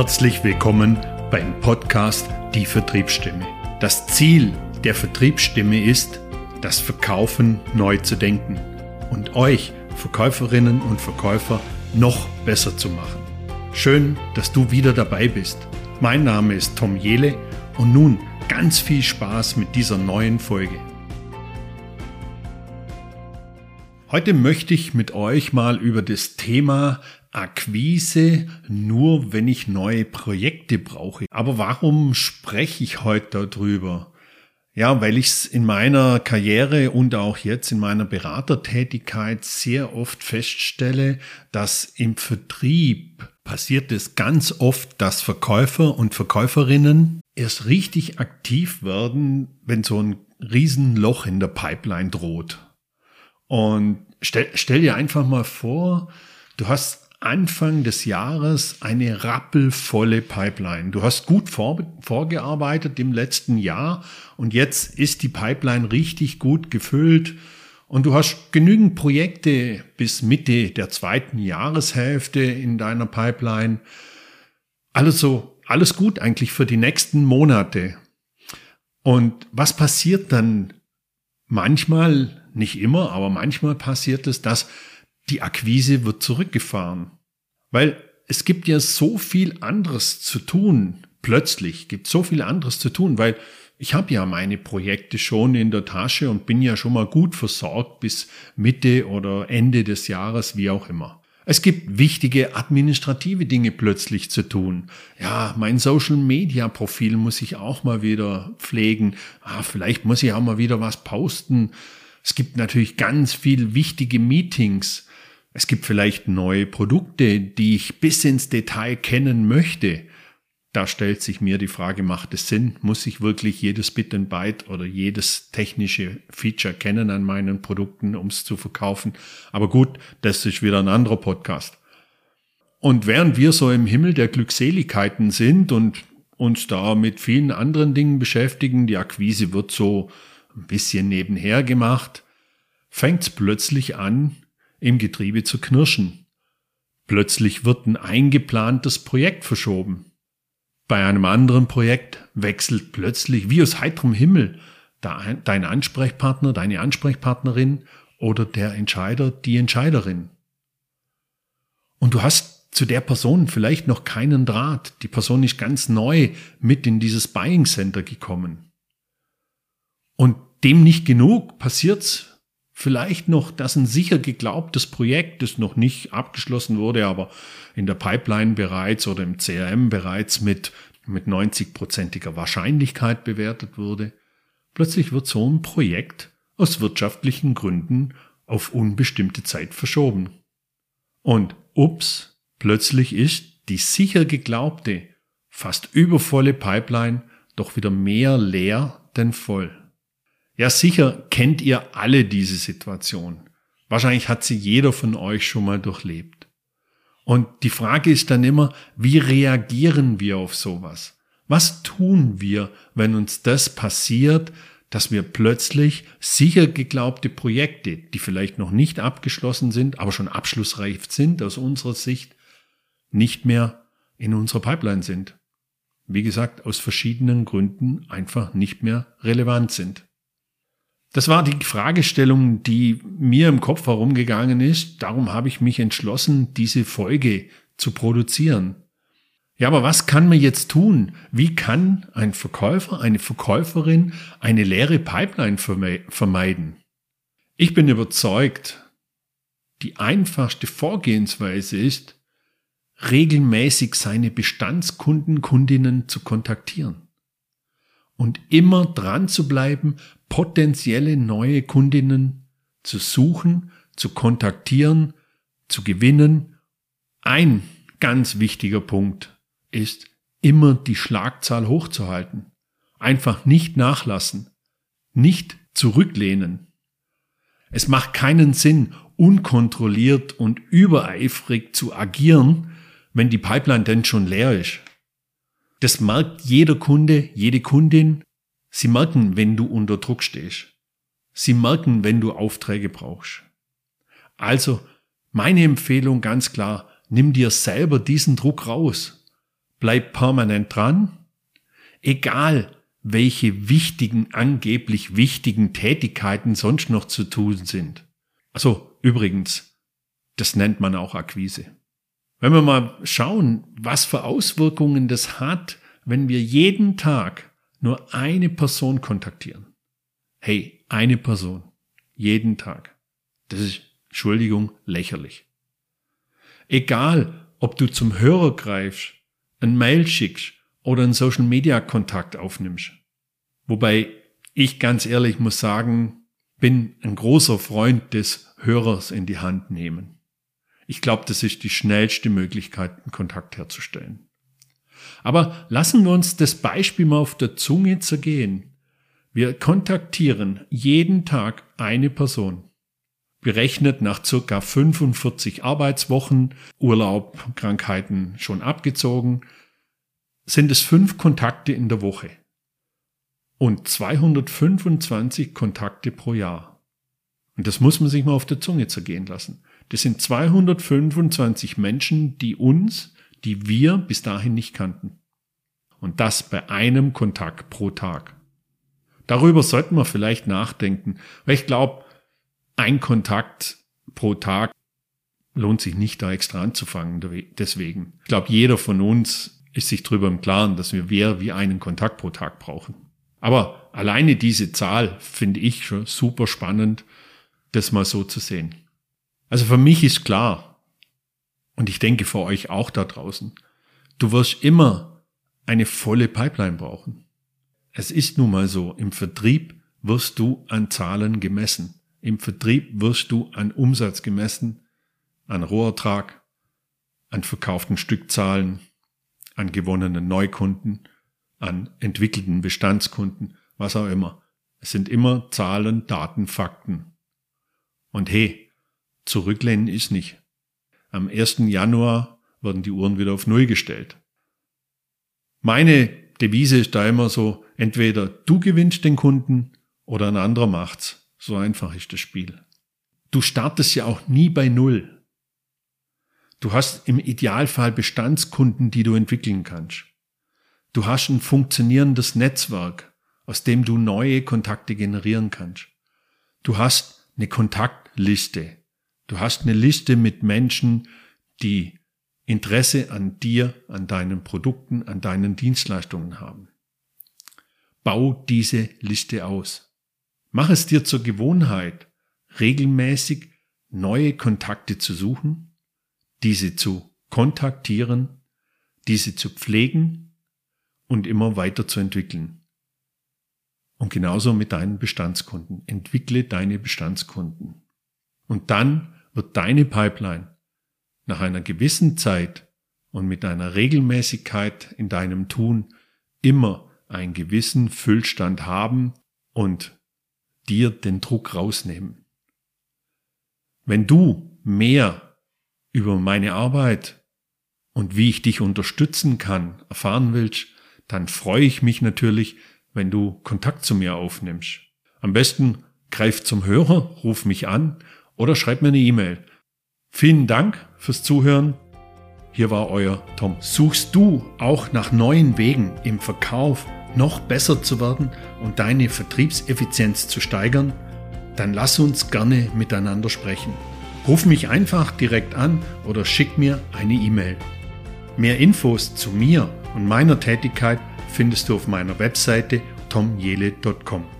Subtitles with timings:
[0.00, 0.96] Herzlich willkommen
[1.30, 3.46] beim Podcast Die Vertriebsstimme.
[3.80, 6.20] Das Ziel der Vertriebsstimme ist,
[6.62, 8.58] das Verkaufen neu zu denken
[9.10, 11.60] und euch Verkäuferinnen und Verkäufer
[11.92, 13.20] noch besser zu machen.
[13.74, 15.58] Schön, dass du wieder dabei bist.
[16.00, 17.34] Mein Name ist Tom Jele
[17.76, 20.78] und nun ganz viel Spaß mit dieser neuen Folge.
[24.12, 27.00] Heute möchte ich mit euch mal über das Thema
[27.30, 31.26] Akquise nur, wenn ich neue Projekte brauche.
[31.30, 34.12] Aber warum spreche ich heute darüber?
[34.74, 40.24] Ja, weil ich es in meiner Karriere und auch jetzt in meiner Beratertätigkeit sehr oft
[40.24, 41.20] feststelle,
[41.52, 49.60] dass im Vertrieb passiert es ganz oft, dass Verkäufer und Verkäuferinnen erst richtig aktiv werden,
[49.64, 52.58] wenn so ein Riesenloch in der Pipeline droht.
[53.50, 56.08] Und stell, stell dir einfach mal vor,
[56.56, 60.90] du hast Anfang des Jahres eine rappelvolle Pipeline.
[60.92, 64.04] Du hast gut vor, vorgearbeitet im letzten Jahr
[64.36, 67.34] und jetzt ist die Pipeline richtig gut gefüllt
[67.88, 73.80] und du hast genügend Projekte bis Mitte der zweiten Jahreshälfte in deiner Pipeline.
[74.92, 77.96] Alles so, alles gut eigentlich für die nächsten Monate.
[79.02, 80.72] Und was passiert dann?
[81.52, 84.70] Manchmal, nicht immer, aber manchmal passiert es, dass
[85.30, 87.10] die Akquise wird zurückgefahren.
[87.72, 91.06] Weil es gibt ja so viel anderes zu tun.
[91.22, 93.36] Plötzlich gibt so viel anderes zu tun, weil
[93.78, 97.34] ich habe ja meine Projekte schon in der Tasche und bin ja schon mal gut
[97.34, 101.19] versorgt bis Mitte oder Ende des Jahres, wie auch immer.
[101.50, 104.84] Es gibt wichtige administrative Dinge plötzlich zu tun.
[105.20, 109.16] Ja, mein Social Media Profil muss ich auch mal wieder pflegen.
[109.42, 111.72] Ah, vielleicht muss ich auch mal wieder was posten.
[112.22, 115.08] Es gibt natürlich ganz viel wichtige Meetings.
[115.52, 120.02] Es gibt vielleicht neue Produkte, die ich bis ins Detail kennen möchte.
[120.72, 122.76] Da stellt sich mir die Frage, macht es Sinn?
[122.80, 128.14] Muss ich wirklich jedes Bit and Byte oder jedes technische Feature kennen an meinen Produkten,
[128.14, 129.14] um es zu verkaufen?
[129.50, 131.76] Aber gut, das ist wieder ein anderer Podcast.
[132.78, 136.04] Und während wir so im Himmel der Glückseligkeiten sind und
[136.36, 140.08] uns da mit vielen anderen Dingen beschäftigen, die Akquise wird so
[140.56, 142.22] ein bisschen nebenher gemacht,
[142.88, 144.36] fängt es plötzlich an,
[144.78, 146.26] im Getriebe zu knirschen.
[147.06, 150.09] Plötzlich wird ein eingeplantes Projekt verschoben.
[150.90, 154.58] Bei einem anderen Projekt wechselt plötzlich wie aus heiterem Himmel
[155.00, 157.84] dein Ansprechpartner, deine Ansprechpartnerin
[158.18, 160.30] oder der Entscheider, die Entscheiderin.
[162.00, 164.94] Und du hast zu der Person vielleicht noch keinen Draht.
[165.02, 168.72] Die Person ist ganz neu mit in dieses Buying Center gekommen.
[170.16, 170.34] Und
[170.64, 172.29] dem nicht genug passiert's
[172.82, 177.28] Vielleicht noch, dass ein sicher geglaubtes Projekt, das noch nicht abgeschlossen wurde, aber
[177.74, 180.72] in der Pipeline bereits oder im CRM bereits mit,
[181.04, 184.14] mit 90-prozentiger Wahrscheinlichkeit bewertet wurde.
[184.72, 188.14] Plötzlich wird so ein Projekt aus wirtschaftlichen Gründen
[188.46, 190.30] auf unbestimmte Zeit verschoben.
[191.20, 195.06] Und ups, plötzlich ist die sicher geglaubte,
[195.50, 197.24] fast übervolle Pipeline
[197.56, 199.79] doch wieder mehr leer denn voll.
[200.60, 203.48] Ja, sicher kennt ihr alle diese Situation.
[203.88, 206.48] Wahrscheinlich hat sie jeder von euch schon mal durchlebt.
[207.24, 211.18] Und die Frage ist dann immer, wie reagieren wir auf sowas?
[211.48, 214.52] Was tun wir, wenn uns das passiert,
[214.90, 221.10] dass wir plötzlich sicher geglaubte Projekte, die vielleicht noch nicht abgeschlossen sind, aber schon abschlussreif
[221.10, 222.36] sind aus unserer Sicht,
[223.10, 223.86] nicht mehr
[224.18, 225.38] in unserer Pipeline sind?
[226.06, 230.04] Wie gesagt, aus verschiedenen Gründen einfach nicht mehr relevant sind.
[231.12, 235.02] Das war die Fragestellung, die mir im Kopf herumgegangen ist.
[235.02, 238.76] Darum habe ich mich entschlossen, diese Folge zu produzieren.
[239.56, 241.12] Ja, aber was kann man jetzt tun?
[241.32, 246.76] Wie kann ein Verkäufer, eine Verkäuferin eine leere Pipeline vermeiden?
[247.56, 248.82] Ich bin überzeugt,
[249.82, 252.18] die einfachste Vorgehensweise ist,
[253.10, 257.09] regelmäßig seine Bestandskunden, Kundinnen zu kontaktieren
[258.20, 259.96] und immer dran zu bleiben,
[260.28, 262.50] potenzielle neue Kundinnen
[262.82, 265.14] zu suchen, zu kontaktieren,
[265.68, 266.58] zu gewinnen.
[267.22, 267.62] Ein
[267.98, 269.40] ganz wichtiger Punkt
[269.70, 270.06] ist,
[270.42, 272.52] immer die Schlagzahl hochzuhalten.
[272.98, 274.50] Einfach nicht nachlassen,
[275.14, 276.74] nicht zurücklehnen.
[277.70, 282.72] Es macht keinen Sinn, unkontrolliert und übereifrig zu agieren,
[283.14, 284.80] wenn die Pipeline denn schon leer ist.
[285.80, 288.22] Das merkt jeder Kunde, jede Kundin.
[288.70, 290.68] Sie merken, wenn du unter Druck stehst.
[291.32, 293.42] Sie merken, wenn du Aufträge brauchst.
[294.36, 294.80] Also,
[295.32, 299.16] meine Empfehlung ganz klar, nimm dir selber diesen Druck raus.
[299.78, 301.16] bleib permanent dran,
[302.02, 308.04] egal welche wichtigen, angeblich wichtigen Tätigkeiten sonst noch zu tun sind.
[308.52, 309.74] Also übrigens,
[310.36, 311.64] das nennt man auch Akquise.
[312.40, 317.50] Wenn wir mal schauen, was für Auswirkungen das hat, wenn wir jeden Tag
[317.80, 319.74] nur eine Person kontaktieren.
[320.40, 321.62] Hey, eine Person.
[322.14, 322.96] Jeden Tag.
[323.48, 325.44] Das ist, Entschuldigung, lächerlich.
[326.68, 329.14] Egal, ob du zum Hörer greifst,
[329.60, 332.92] ein Mail schickst oder einen Social Media Kontakt aufnimmst.
[333.66, 334.08] Wobei
[334.54, 336.24] ich ganz ehrlich muss sagen,
[336.58, 340.19] bin ein großer Freund des Hörers in die Hand nehmen.
[340.90, 344.28] Ich glaube, das ist die schnellste Möglichkeit, einen Kontakt herzustellen.
[345.22, 348.74] Aber lassen wir uns das Beispiel mal auf der Zunge zergehen.
[349.32, 352.64] Wir kontaktieren jeden Tag eine Person.
[353.40, 359.42] Berechnet nach circa 45 Arbeitswochen, Urlaub, Krankheiten schon abgezogen,
[360.44, 362.30] sind es fünf Kontakte in der Woche
[363.58, 366.82] und 225 Kontakte pro Jahr.
[367.56, 369.62] Und das muss man sich mal auf der Zunge zergehen lassen.
[369.90, 373.14] Das sind 225 Menschen, die uns,
[373.44, 375.18] die wir bis dahin nicht kannten.
[376.00, 378.34] Und das bei einem Kontakt pro Tag.
[379.26, 382.04] Darüber sollten wir vielleicht nachdenken, weil ich glaube,
[382.76, 383.76] ein Kontakt
[384.14, 384.72] pro Tag
[385.54, 387.20] lohnt sich nicht da extra anzufangen.
[387.58, 388.14] Deswegen.
[388.22, 391.80] Ich glaube, jeder von uns ist sich darüber im Klaren, dass wir mehr wie einen
[391.80, 392.94] Kontakt pro Tag brauchen.
[393.40, 397.04] Aber alleine diese Zahl finde ich schon super spannend,
[397.72, 398.74] das mal so zu sehen.
[399.50, 400.80] Also für mich ist klar,
[401.76, 403.52] und ich denke für euch auch da draußen,
[404.18, 405.22] du wirst immer
[405.66, 407.26] eine volle Pipeline brauchen.
[407.92, 412.00] Es ist nun mal so, im Vertrieb wirst du an Zahlen gemessen.
[412.20, 414.86] Im Vertrieb wirst du an Umsatz gemessen,
[415.46, 416.42] an Rohertrag,
[417.30, 418.80] an verkauften Stückzahlen,
[419.56, 421.08] an gewonnenen Neukunden,
[421.58, 424.42] an entwickelten Bestandskunden, was auch immer.
[424.78, 427.16] Es sind immer Zahlen, Daten, Fakten.
[428.12, 428.69] Und hey,
[429.24, 430.36] Zurücklehnen ist nicht.
[431.10, 431.58] Am 1.
[431.66, 434.16] Januar werden die Uhren wieder auf Null gestellt.
[435.60, 436.08] Meine
[436.40, 439.72] Devise ist da immer so, entweder du gewinnst den Kunden
[440.04, 441.30] oder ein anderer macht's.
[441.38, 442.60] So einfach ist das Spiel.
[443.30, 445.24] Du startest ja auch nie bei Null.
[446.60, 450.04] Du hast im Idealfall Bestandskunden, die du entwickeln kannst.
[450.92, 453.14] Du hast ein funktionierendes Netzwerk,
[453.46, 455.88] aus dem du neue Kontakte generieren kannst.
[456.62, 458.76] Du hast eine Kontaktliste,
[459.30, 461.06] Du hast eine Liste mit Menschen,
[461.62, 462.00] die
[462.46, 466.66] Interesse an dir, an deinen Produkten, an deinen Dienstleistungen haben.
[468.02, 469.94] Bau diese Liste aus.
[470.50, 472.08] Mach es dir zur Gewohnheit,
[472.58, 473.52] regelmäßig
[473.88, 475.76] neue Kontakte zu suchen,
[476.42, 478.40] diese zu kontaktieren,
[479.06, 480.34] diese zu pflegen
[481.06, 482.62] und immer weiter zu entwickeln.
[483.96, 485.84] Und genauso mit deinen Bestandskunden.
[485.86, 487.82] Entwickle deine Bestandskunden.
[488.48, 490.56] Und dann wird deine Pipeline
[491.26, 492.68] nach einer gewissen Zeit
[493.10, 495.94] und mit einer Regelmäßigkeit in deinem Tun
[496.42, 499.14] immer einen gewissen Füllstand haben
[499.52, 499.98] und
[500.68, 502.24] dir den Druck rausnehmen.
[503.84, 505.36] Wenn du mehr
[505.92, 507.24] über meine Arbeit
[507.92, 510.68] und wie ich dich unterstützen kann erfahren willst,
[511.08, 512.56] dann freue ich mich natürlich,
[512.92, 514.80] wenn du Kontakt zu mir aufnimmst.
[515.20, 517.98] Am besten greif zum Hörer, ruf mich an
[518.40, 519.38] oder schreibt mir eine E-Mail.
[520.10, 521.74] Vielen Dank fürs Zuhören.
[522.52, 523.56] Hier war euer Tom.
[523.60, 528.30] Suchst du auch nach neuen Wegen im Verkauf noch besser zu werden
[528.62, 530.94] und deine Vertriebseffizienz zu steigern?
[531.56, 533.74] Dann lass uns gerne miteinander sprechen.
[534.26, 537.58] Ruf mich einfach direkt an oder schick mir eine E-Mail.
[538.38, 542.80] Mehr Infos zu mir und meiner Tätigkeit findest du auf meiner Webseite
[543.10, 544.39] tomjele.com.